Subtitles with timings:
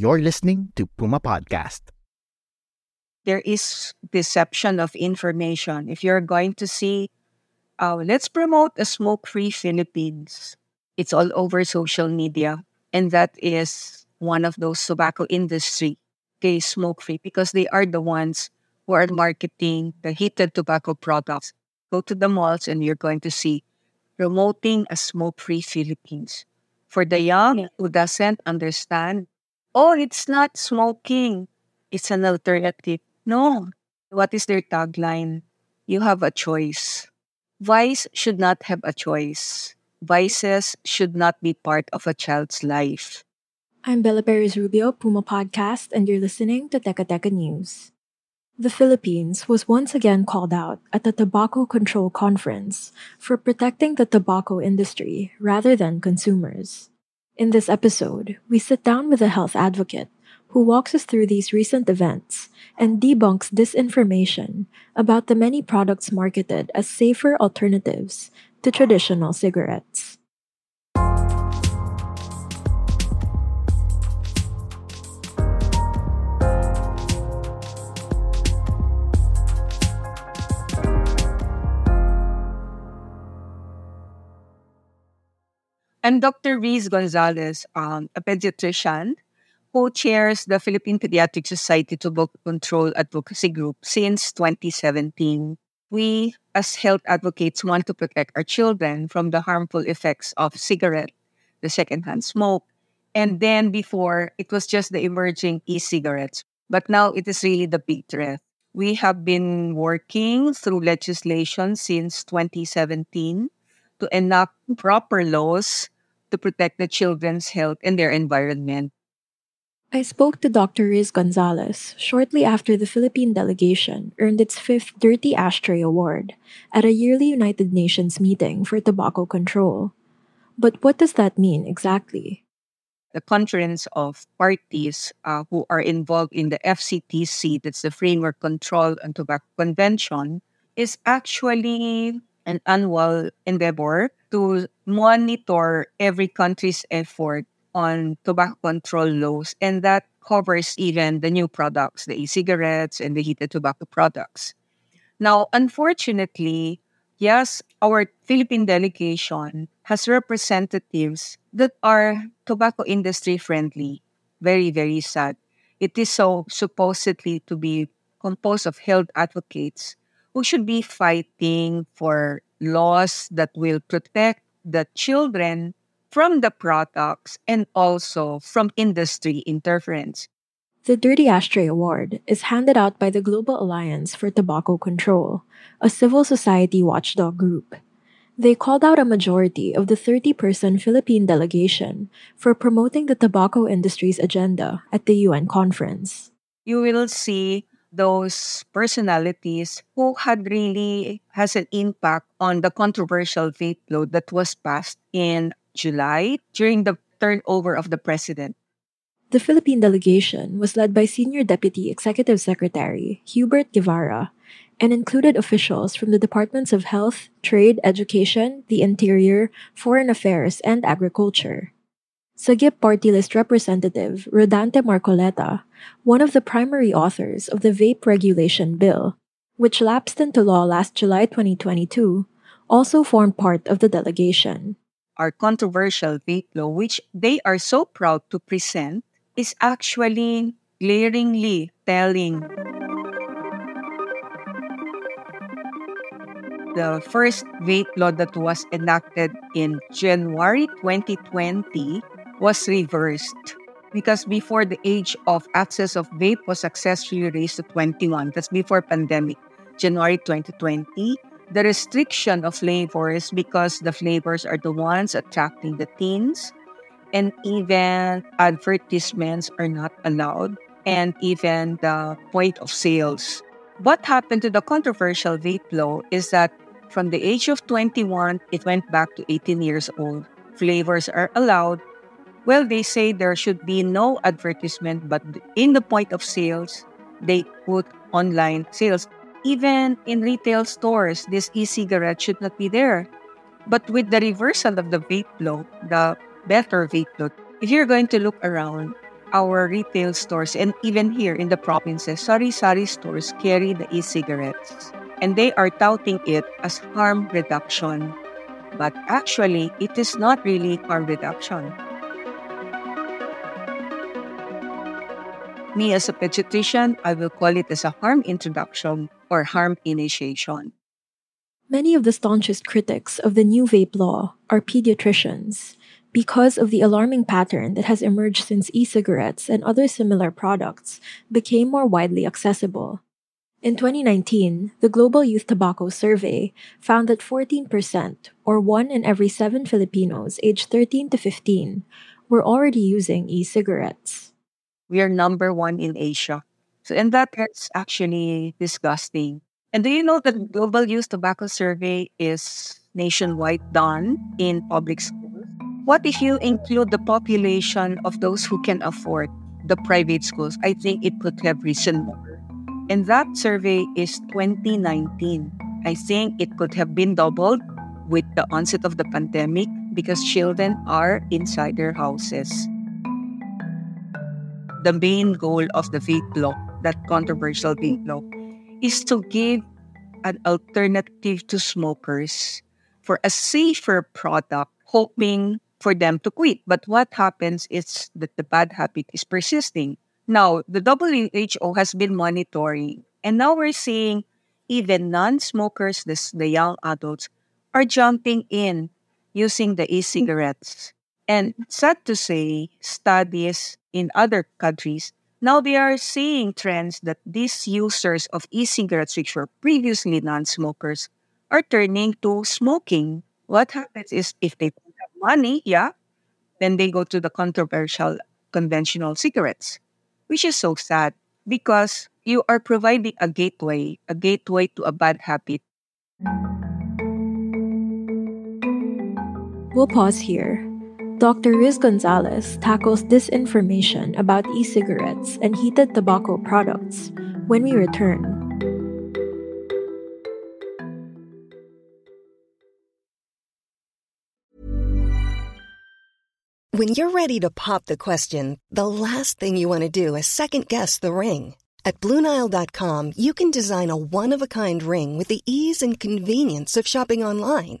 [0.00, 1.92] You're listening to Puma Podcast.
[3.28, 5.90] There is deception of information.
[5.92, 7.10] If you're going to see,
[7.78, 10.56] uh, let's promote a smoke free Philippines,
[10.96, 12.64] it's all over social media.
[12.94, 15.98] And that is one of those tobacco industry,
[16.40, 18.48] okay, smoke free, because they are the ones
[18.86, 21.52] who are marketing the heated tobacco products.
[21.92, 23.64] Go to the malls and you're going to see
[24.16, 26.46] promoting a smoke free Philippines.
[26.88, 29.26] For the young who doesn't understand
[29.74, 31.48] oh, it's not smoking,
[31.90, 33.00] it's an alternative.
[33.26, 33.70] No.
[34.10, 35.42] What is their tagline?
[35.86, 37.06] You have a choice.
[37.60, 39.74] Vice should not have a choice.
[40.02, 43.22] Vices should not be part of a child's life.
[43.84, 47.92] I'm Bella Perez Rubio, Puma Podcast, and you're listening to Teka Teka News.
[48.58, 54.04] The Philippines was once again called out at the Tobacco Control Conference for protecting the
[54.04, 56.89] tobacco industry rather than consumers.
[57.40, 60.12] In this episode, we sit down with a health advocate
[60.48, 66.70] who walks us through these recent events and debunks disinformation about the many products marketed
[66.74, 70.19] as safer alternatives to traditional cigarettes.
[86.18, 86.58] Dr.
[86.58, 89.14] Riz Gonzalez, um, a pediatrician
[89.72, 95.56] who chairs the Philippine Pediatric Society Tobacco Control Advocacy Group since 2017.
[95.90, 101.12] We, as health advocates, want to protect our children from the harmful effects of cigarette,
[101.60, 102.64] the secondhand smoke,
[103.14, 107.78] and then before it was just the emerging e-cigarettes, but now it is really the
[107.78, 108.40] big threat.
[108.72, 113.50] We have been working through legislation since 2017
[113.98, 115.90] to enact proper laws
[116.30, 118.92] to protect the children's health and their environment.
[119.92, 120.86] I spoke to Dr.
[120.86, 126.34] Riz Gonzalez shortly after the Philippine delegation earned its fifth Dirty Ashtray Award
[126.72, 129.90] at a yearly United Nations meeting for tobacco control.
[130.56, 132.44] But what does that mean exactly?
[133.12, 138.94] The conference of parties uh, who are involved in the FCTC, that's the Framework Control
[139.02, 140.42] and Tobacco Convention,
[140.76, 149.82] is actually an annual endeavor to monitor every country's effort on tobacco control laws, and
[149.82, 154.54] that covers even the new products, the e-cigarettes and the heated tobacco products.
[155.18, 156.80] Now, unfortunately,
[157.18, 164.02] yes, our Philippine delegation has representatives that are tobacco industry friendly.
[164.40, 165.36] Very, very sad.
[165.78, 167.88] It is so supposedly to be
[168.20, 169.96] composed of health advocates
[170.34, 175.74] who should be fighting for laws that will protect the children
[176.10, 180.28] from the products and also from industry interference.
[180.84, 185.42] The Dirty Ashtray Award is handed out by the Global Alliance for Tobacco Control,
[185.80, 187.76] a civil society watchdog group.
[188.38, 193.68] They called out a majority of the 30 person Philippine delegation for promoting the tobacco
[193.68, 196.32] industry's agenda at the UN conference.
[196.64, 203.50] You will see those personalities who had really has an impact on the controversial
[203.90, 208.56] law that was passed in July during the turnover of the president.
[209.30, 214.30] The Philippine delegation was led by Senior Deputy Executive Secretary Hubert Guevarra
[214.80, 220.84] and included officials from the Departments of Health, Trade, Education, the Interior, Foreign Affairs, and
[220.84, 221.72] Agriculture.
[222.40, 225.60] Sagip Party List Representative Rodante Marcoleta,
[226.04, 229.18] one of the primary authors of the Vape Regulation Bill,
[229.60, 232.24] which lapsed into law last July 2022,
[232.64, 234.76] also formed part of the delegation.
[235.18, 239.04] Our controversial vape law, which they are so proud to present,
[239.36, 242.40] is actually glaringly telling
[246.74, 252.00] the first vape law that was enacted in January 2020
[252.40, 253.56] was reversed
[253.92, 258.82] because before the age of access of vape was successfully raised to 21 that's before
[258.82, 259.36] pandemic
[259.76, 261.16] january 2020
[261.50, 266.52] the restriction of flavors because the flavors are the ones attracting the teens,
[267.12, 273.42] and even advertisements are not allowed, and even the point of sales.
[273.82, 276.52] What happened to the controversial vape law is that
[276.88, 280.26] from the age of 21, it went back to 18 years old.
[280.54, 281.80] Flavors are allowed.
[282.50, 285.22] Well, they say there should be no advertisement, but
[285.54, 286.84] in the point of sales,
[287.22, 289.06] they put online sales.
[289.46, 293.06] Even in retail stores, this e-cigarette should not be there.
[293.68, 296.18] But with the reversal of the vape law, the
[296.50, 297.30] better vape law,
[297.62, 298.98] if you're going to look around,
[299.32, 304.90] our retail stores and even here in the provinces, sari-sari stores carry the e-cigarettes.
[305.22, 308.12] And they are touting it as harm reduction.
[308.74, 311.70] But actually, it is not really harm reduction.
[315.76, 320.72] Me as a pediatrician, I will call it as a harm introduction or harm initiation.
[321.68, 325.76] Many of the staunchest critics of the new vape law are pediatricians
[326.12, 331.00] because of the alarming pattern that has emerged since e cigarettes and other similar products
[331.30, 333.00] became more widely accessible.
[333.62, 339.64] In 2019, the Global Youth Tobacco Survey found that 14%, or one in every seven
[339.64, 341.84] Filipinos aged 13 to 15,
[342.28, 344.29] were already using e cigarettes.
[344.90, 346.42] We are number one in Asia.
[346.82, 349.40] So, and that is actually disgusting.
[349.72, 355.46] And do you know that Global Youth Tobacco Survey is nationwide done in public schools?
[355.84, 359.30] What if you include the population of those who can afford
[359.64, 360.58] the private schools?
[360.64, 362.42] I think it could have risen more.
[362.90, 365.52] And that survey is 2019.
[365.86, 367.62] I think it could have been doubled
[368.08, 372.50] with the onset of the pandemic because children are inside their houses.
[374.82, 378.24] The main goal of the vape law, that controversial vape law,
[378.80, 379.60] is to give
[380.24, 382.62] an alternative to smokers
[383.02, 386.60] for a safer product, hoping for them to quit.
[386.66, 389.96] But what happens is that the bad habit is persisting.
[390.26, 394.24] Now, the WHO has been monitoring, and now we're seeing
[394.68, 397.28] even non smokers, the, young adults,
[397.74, 398.90] are jumping in
[399.32, 400.92] using the e cigarettes.
[401.26, 407.66] And sad to say, studies in other countries now they are seeing trends that these
[407.66, 411.08] users of e-cigarettes, which were previously non-smokers,
[411.50, 413.22] are turning to smoking.
[413.46, 415.96] What happens is if they don't have money, yeah,
[416.60, 418.18] then they go to the controversial
[418.52, 419.80] conventional cigarettes,
[420.26, 421.14] which is so sad
[421.48, 425.62] because you are providing a gateway, a gateway to a bad habit.
[429.72, 430.69] We'll pause here
[431.20, 431.52] Dr.
[431.52, 437.12] Riz Gonzalez tackles disinformation about e cigarettes and heated tobacco products
[437.46, 438.24] when we return.
[446.70, 450.26] When you're ready to pop the question, the last thing you want to do is
[450.26, 451.54] second guess the ring.
[451.84, 456.00] At Bluenile.com, you can design a one of a kind ring with the ease and
[456.00, 457.80] convenience of shopping online.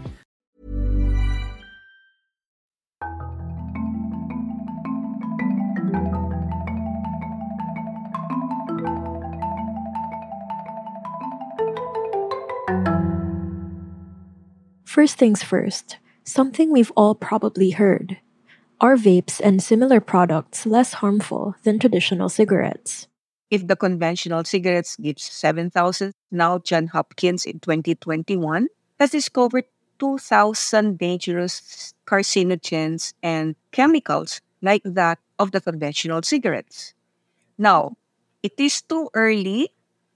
[14.91, 18.19] First things first, something we've all probably heard.
[18.81, 23.07] Are vapes and similar products less harmful than traditional cigarettes?
[23.49, 28.67] If the conventional cigarettes gives 7,000, now John Hopkins in 2021
[28.99, 29.63] has discovered
[29.99, 36.93] 2,000 dangerous carcinogens and chemicals like that of the conventional cigarettes.
[37.57, 37.95] Now,
[38.43, 39.71] it is too early.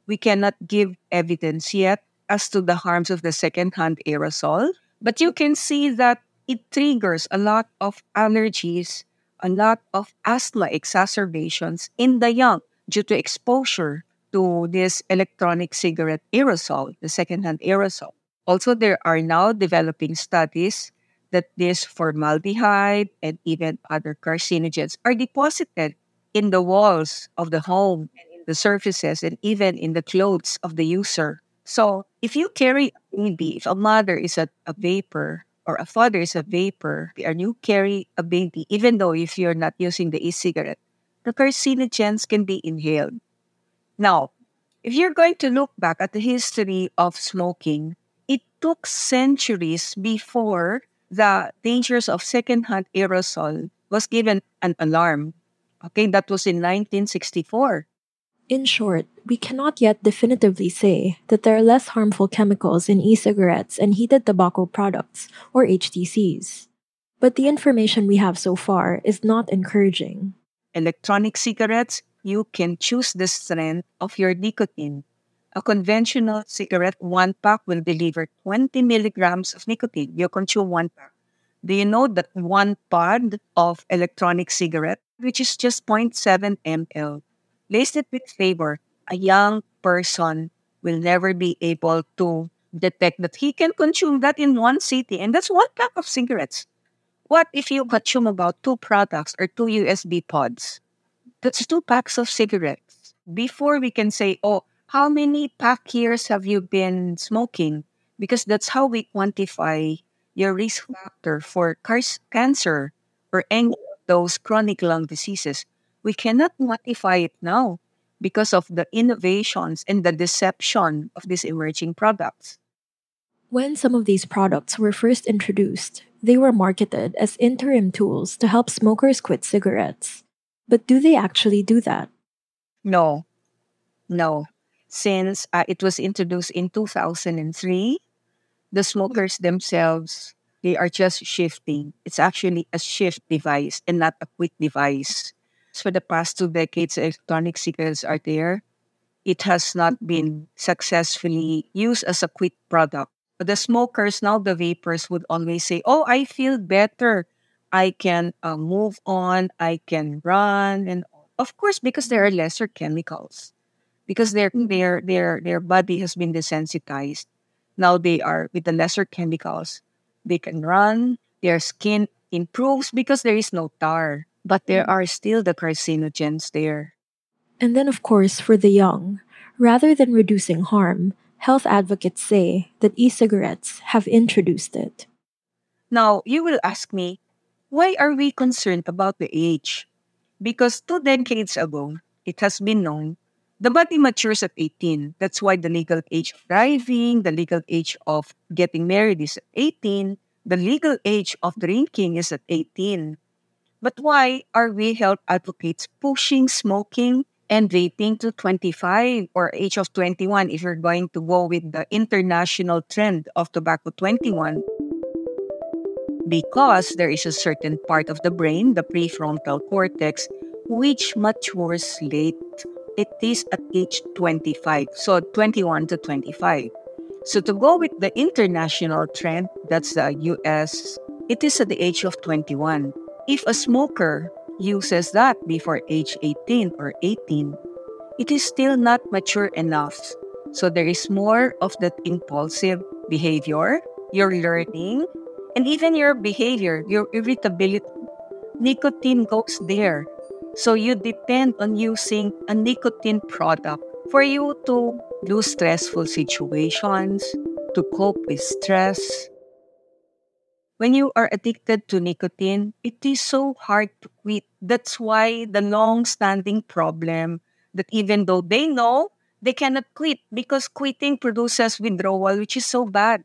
[0.05, 5.31] We cannot give evidence yet as to the harms of the secondhand aerosol, but you
[5.31, 9.03] can see that it triggers a lot of allergies,
[9.41, 16.21] a lot of asthma exacerbations in the young due to exposure to this electronic cigarette
[16.33, 18.11] aerosol, the secondhand aerosol.
[18.47, 20.91] Also, there are now developing studies
[21.31, 25.95] that this formaldehyde and even other carcinogens are deposited
[26.33, 28.09] in the walls of the home
[28.45, 31.41] the surfaces and even in the clothes of the user.
[31.65, 35.85] So, if you carry a baby, if a mother is a, a vapor or a
[35.85, 40.11] father is a vapor, and you carry a baby, even though if you're not using
[40.11, 40.77] the e-cigarette,
[41.23, 43.19] the carcinogens can be inhaled.
[43.97, 44.29] Now,
[44.83, 47.95] if you're going to look back at the history of smoking,
[48.27, 55.33] it took centuries before the dangers of secondhand aerosol was given an alarm.
[55.83, 57.87] Okay, that was in 1964.
[58.47, 63.15] In short, we cannot yet definitively say that there are less harmful chemicals in e
[63.15, 66.67] cigarettes and heated tobacco products, or HTPs.
[67.19, 70.35] But the information we have so far is not encouraging.
[70.75, 75.05] Electronic cigarettes, you can choose the strength of your nicotine.
[75.55, 80.13] A conventional cigarette one pack will deliver 20 milligrams of nicotine.
[80.13, 81.13] You consume one pack.
[81.65, 87.23] Do you know that one pod of electronic cigarette, which is just 0.7 ml,
[87.69, 88.79] laced it with flavor,
[89.09, 94.55] a young person will never be able to detect that he can consume that in
[94.55, 96.67] one city, and that's one pack of cigarettes.
[97.27, 100.81] What if you consume about two products or two USB pods?
[101.41, 103.13] That's two packs of cigarettes.
[103.31, 107.83] Before we can say, oh, how many pack years have you been smoking?
[108.19, 110.01] Because that's how we quantify
[110.35, 111.77] your risk factor for
[112.31, 112.93] cancer
[113.31, 115.65] or any of those chronic lung diseases.
[116.05, 117.79] We cannot quantify it now
[118.21, 122.59] because of the innovations and the deception of these emerging products.
[123.49, 128.47] When some of these products were first introduced, they were marketed as interim tools to
[128.47, 130.23] help smokers quit cigarettes.
[130.69, 132.09] But do they actually do that?
[132.83, 133.25] No,
[134.07, 134.45] no.
[134.87, 137.97] Since uh, it was introduced in 2003,
[138.71, 141.93] the smokers themselves they are just shifting.
[142.05, 145.33] It's actually a shift device and not a quit device.
[145.81, 148.63] For the past two decades, electronic cigarettes are there.
[149.25, 153.11] It has not been successfully used as a quit product.
[153.37, 157.27] But the smokers, now the vapors, would always say, Oh, I feel better.
[157.71, 159.49] I can uh, move on.
[159.59, 160.87] I can run.
[160.87, 161.03] And
[161.37, 163.51] of course, because there are lesser chemicals,
[164.07, 167.25] because their, their, their, their body has been desensitized.
[167.77, 169.81] Now they are with the lesser chemicals.
[170.23, 171.17] They can run.
[171.41, 174.89] Their skin improves because there is no tar, but there mm.
[174.89, 176.93] are still the carcinogens there.
[177.59, 179.19] And then, of course, for the young,
[179.57, 185.07] rather than reducing harm, health advocates say that e cigarettes have introduced it.
[185.89, 187.19] Now, you will ask me,
[187.69, 189.87] why are we concerned about the age?
[190.41, 193.17] Because two decades ago, it has been known
[193.59, 195.15] the body matures at 18.
[195.19, 199.43] That's why the legal age of driving, the legal age of getting married is at
[199.53, 203.17] 18, the legal age of drinking is at 18.
[203.85, 209.93] But why are we health advocates pushing smoking and vaping to 25 or age of
[209.93, 214.63] 21 if you're going to go with the international trend of tobacco 21?
[216.27, 220.27] Because there is a certain part of the brain, the prefrontal cortex,
[220.65, 222.33] which matures late
[222.97, 224.87] it is at age 25.
[224.95, 226.71] So 21 to 25.
[227.25, 230.09] So to go with the international trend, that's the
[230.41, 230.97] US,
[231.29, 232.91] it is at the age of 21.
[233.27, 237.57] If a smoker uses that before age 18 or 18,
[238.19, 239.97] it is still not mature enough.
[240.51, 243.81] So there is more of that impulsive behavior,
[244.13, 245.07] your learning,
[245.55, 247.85] and even your behavior, your irritability.
[248.59, 250.05] Nicotine goes there.
[250.55, 257.25] So you depend on using a nicotine product for you to do stressful situations,
[257.73, 259.01] to cope with stress.
[260.77, 264.43] When you are addicted to nicotine, it is so hard to quit.
[264.61, 267.41] That's why the long standing problem
[267.73, 272.85] that even though they know they cannot quit because quitting produces withdrawal, which is so
[272.85, 273.23] bad.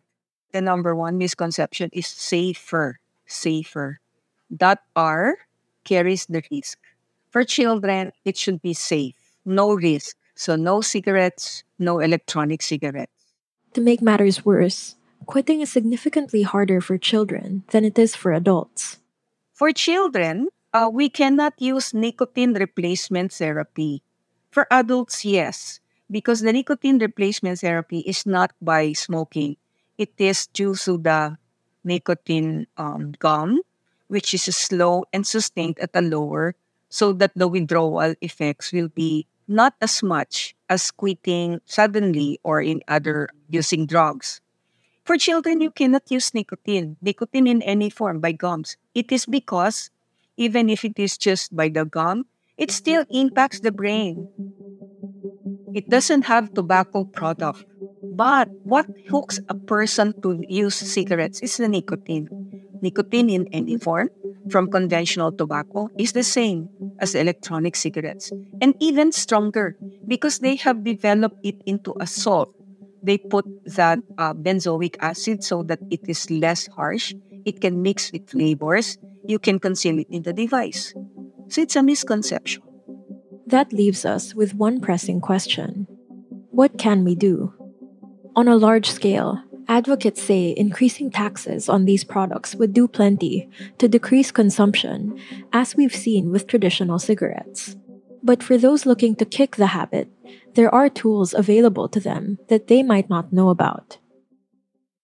[0.52, 4.00] The number one misconception is safer, safer.
[4.50, 5.38] That R
[5.84, 6.78] carries the risk.
[7.30, 9.14] For children, it should be safe,
[9.44, 10.16] no risk.
[10.34, 13.12] So, no cigarettes, no electronic cigarettes.
[13.74, 14.96] To make matters worse,
[15.30, 18.98] quitting is significantly harder for children than it is for adults.
[19.54, 24.02] For children, uh, we cannot use nicotine replacement therapy.
[24.50, 25.78] For adults, yes,
[26.10, 29.54] because the nicotine replacement therapy is not by smoking,
[29.96, 31.38] it is due to the
[31.84, 33.62] nicotine um, gum,
[34.08, 36.56] which is slow and sustained at a lower
[36.88, 42.82] so that the withdrawal effects will be not as much as quitting suddenly or in
[42.88, 44.40] other using drugs.
[45.10, 48.76] For children, you cannot use nicotine, nicotine in any form by gums.
[48.94, 49.90] It is because
[50.36, 52.26] even if it is just by the gum,
[52.56, 54.30] it still impacts the brain.
[55.74, 57.66] It doesn't have tobacco product.
[58.14, 62.30] But what hooks a person to use cigarettes is the nicotine.
[62.80, 64.10] Nicotine in any form,
[64.48, 68.30] from conventional tobacco, is the same as electronic cigarettes,
[68.62, 69.74] and even stronger
[70.06, 72.54] because they have developed it into a salt.
[73.02, 77.14] They put that uh, benzoic acid so that it is less harsh.
[77.44, 78.98] It can mix with flavors.
[79.26, 80.94] You can conceal it in the device.
[81.48, 82.62] So it's a misconception.
[83.46, 85.86] That leaves us with one pressing question
[86.50, 87.52] What can we do?
[88.36, 93.88] On a large scale, advocates say increasing taxes on these products would do plenty to
[93.88, 95.18] decrease consumption,
[95.52, 97.76] as we've seen with traditional cigarettes.
[98.22, 100.08] But for those looking to kick the habit,
[100.60, 103.96] there are tools available to them that they might not know about.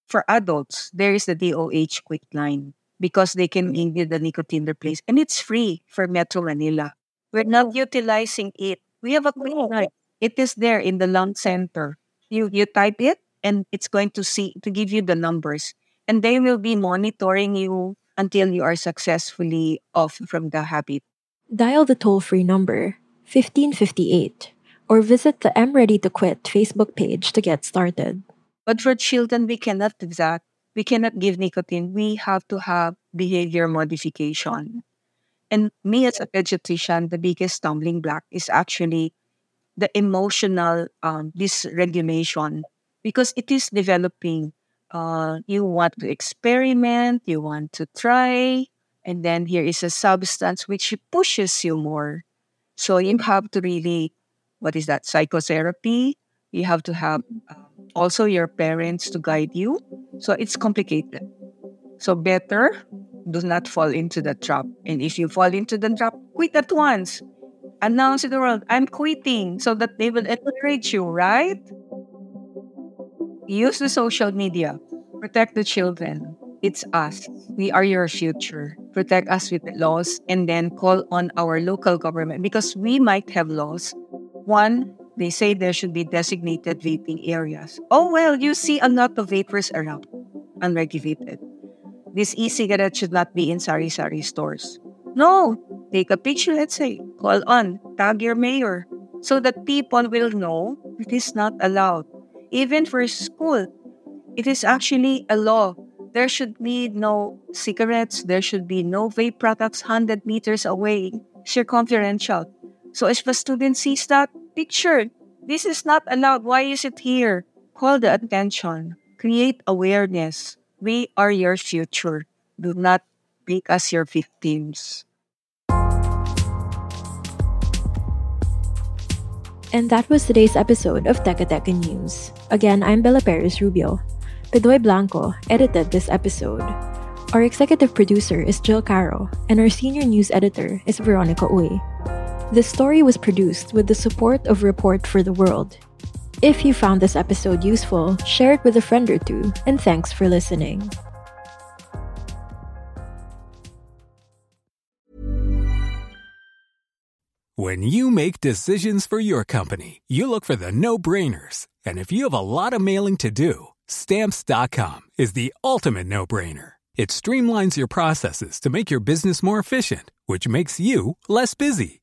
[0.04, 5.00] For adults, there is the DOH Quitline because they can give you the nicotine replace
[5.08, 6.92] and it's free for Metro Manila.
[7.32, 8.84] We're not utilizing it.
[9.00, 9.88] We have a quitline.
[10.20, 11.96] It is there in the lung center.
[12.28, 15.72] You you type it and it's going to see to give you the numbers.
[16.04, 21.00] And they will be monitoring you until you are successfully off from the habit.
[21.48, 24.52] Dial the toll free number 1558
[24.88, 28.22] or visit the I'm Ready to Quit Facebook page to get started.
[28.64, 30.42] But for children, we cannot do that.
[30.74, 31.92] We cannot give nicotine.
[31.92, 34.82] We have to have behavior modification.
[35.50, 39.14] And me as a pediatrician, the biggest stumbling block is actually
[39.76, 42.62] the emotional um, dysregulation
[43.02, 44.52] because it is developing.
[44.90, 48.64] Uh, you want to experiment, you want to try,
[49.04, 52.24] and then here is a substance which pushes you more.
[52.76, 54.12] So you have to really,
[54.66, 56.18] what is that, psychotherapy?
[56.50, 57.22] You have to have
[57.54, 59.78] um, also your parents to guide you.
[60.18, 61.22] So it's complicated.
[61.98, 62.74] So better
[63.30, 64.66] do not fall into the trap.
[64.84, 67.22] And if you fall into the trap, quit at once.
[67.80, 71.62] Announce to the world, I'm quitting, so that they will encourage you, right?
[73.46, 74.80] Use the social media.
[75.20, 76.36] Protect the children.
[76.62, 77.28] It's us.
[77.50, 78.76] We are your future.
[78.92, 83.30] Protect us with the laws and then call on our local government because we might
[83.30, 83.94] have laws.
[84.46, 87.80] One, they say there should be designated vaping areas.
[87.90, 90.06] Oh, well, you see a lot of vapors around,
[90.62, 91.40] unregulated.
[92.14, 94.78] This e-cigarette should not be in sari-sari stores.
[95.16, 95.58] No,
[95.92, 98.86] take a picture, let's say, call on, tag your mayor,
[99.20, 102.06] so that people will know it is not allowed.
[102.52, 103.66] Even for school,
[104.36, 105.74] it is actually a law.
[106.14, 111.12] There should be no cigarettes, there should be no vape products 100 meters away,
[111.44, 112.46] circumferential.
[112.96, 115.12] So if a student sees that picture,
[115.44, 116.48] this is not allowed.
[116.48, 117.44] Why is it here?
[117.76, 120.56] Call the attention, create awareness.
[120.80, 122.24] We are your future.
[122.56, 123.04] Do not
[123.44, 125.04] make us your victims.
[129.76, 132.32] And that was today's episode of Teka News.
[132.48, 134.00] Again, I'm Bella Perez Rubio.
[134.56, 136.64] Pedoy Blanco edited this episode.
[137.36, 141.76] Our executive producer is Jill Caro, and our senior news editor is Veronica Uy.
[142.52, 145.76] This story was produced with the support of Report for the World.
[146.42, 150.12] If you found this episode useful, share it with a friend or two, and thanks
[150.12, 150.88] for listening.
[157.56, 161.66] When you make decisions for your company, you look for the no brainers.
[161.84, 166.26] And if you have a lot of mailing to do, stamps.com is the ultimate no
[166.26, 166.72] brainer.
[166.96, 172.02] It streamlines your processes to make your business more efficient, which makes you less busy.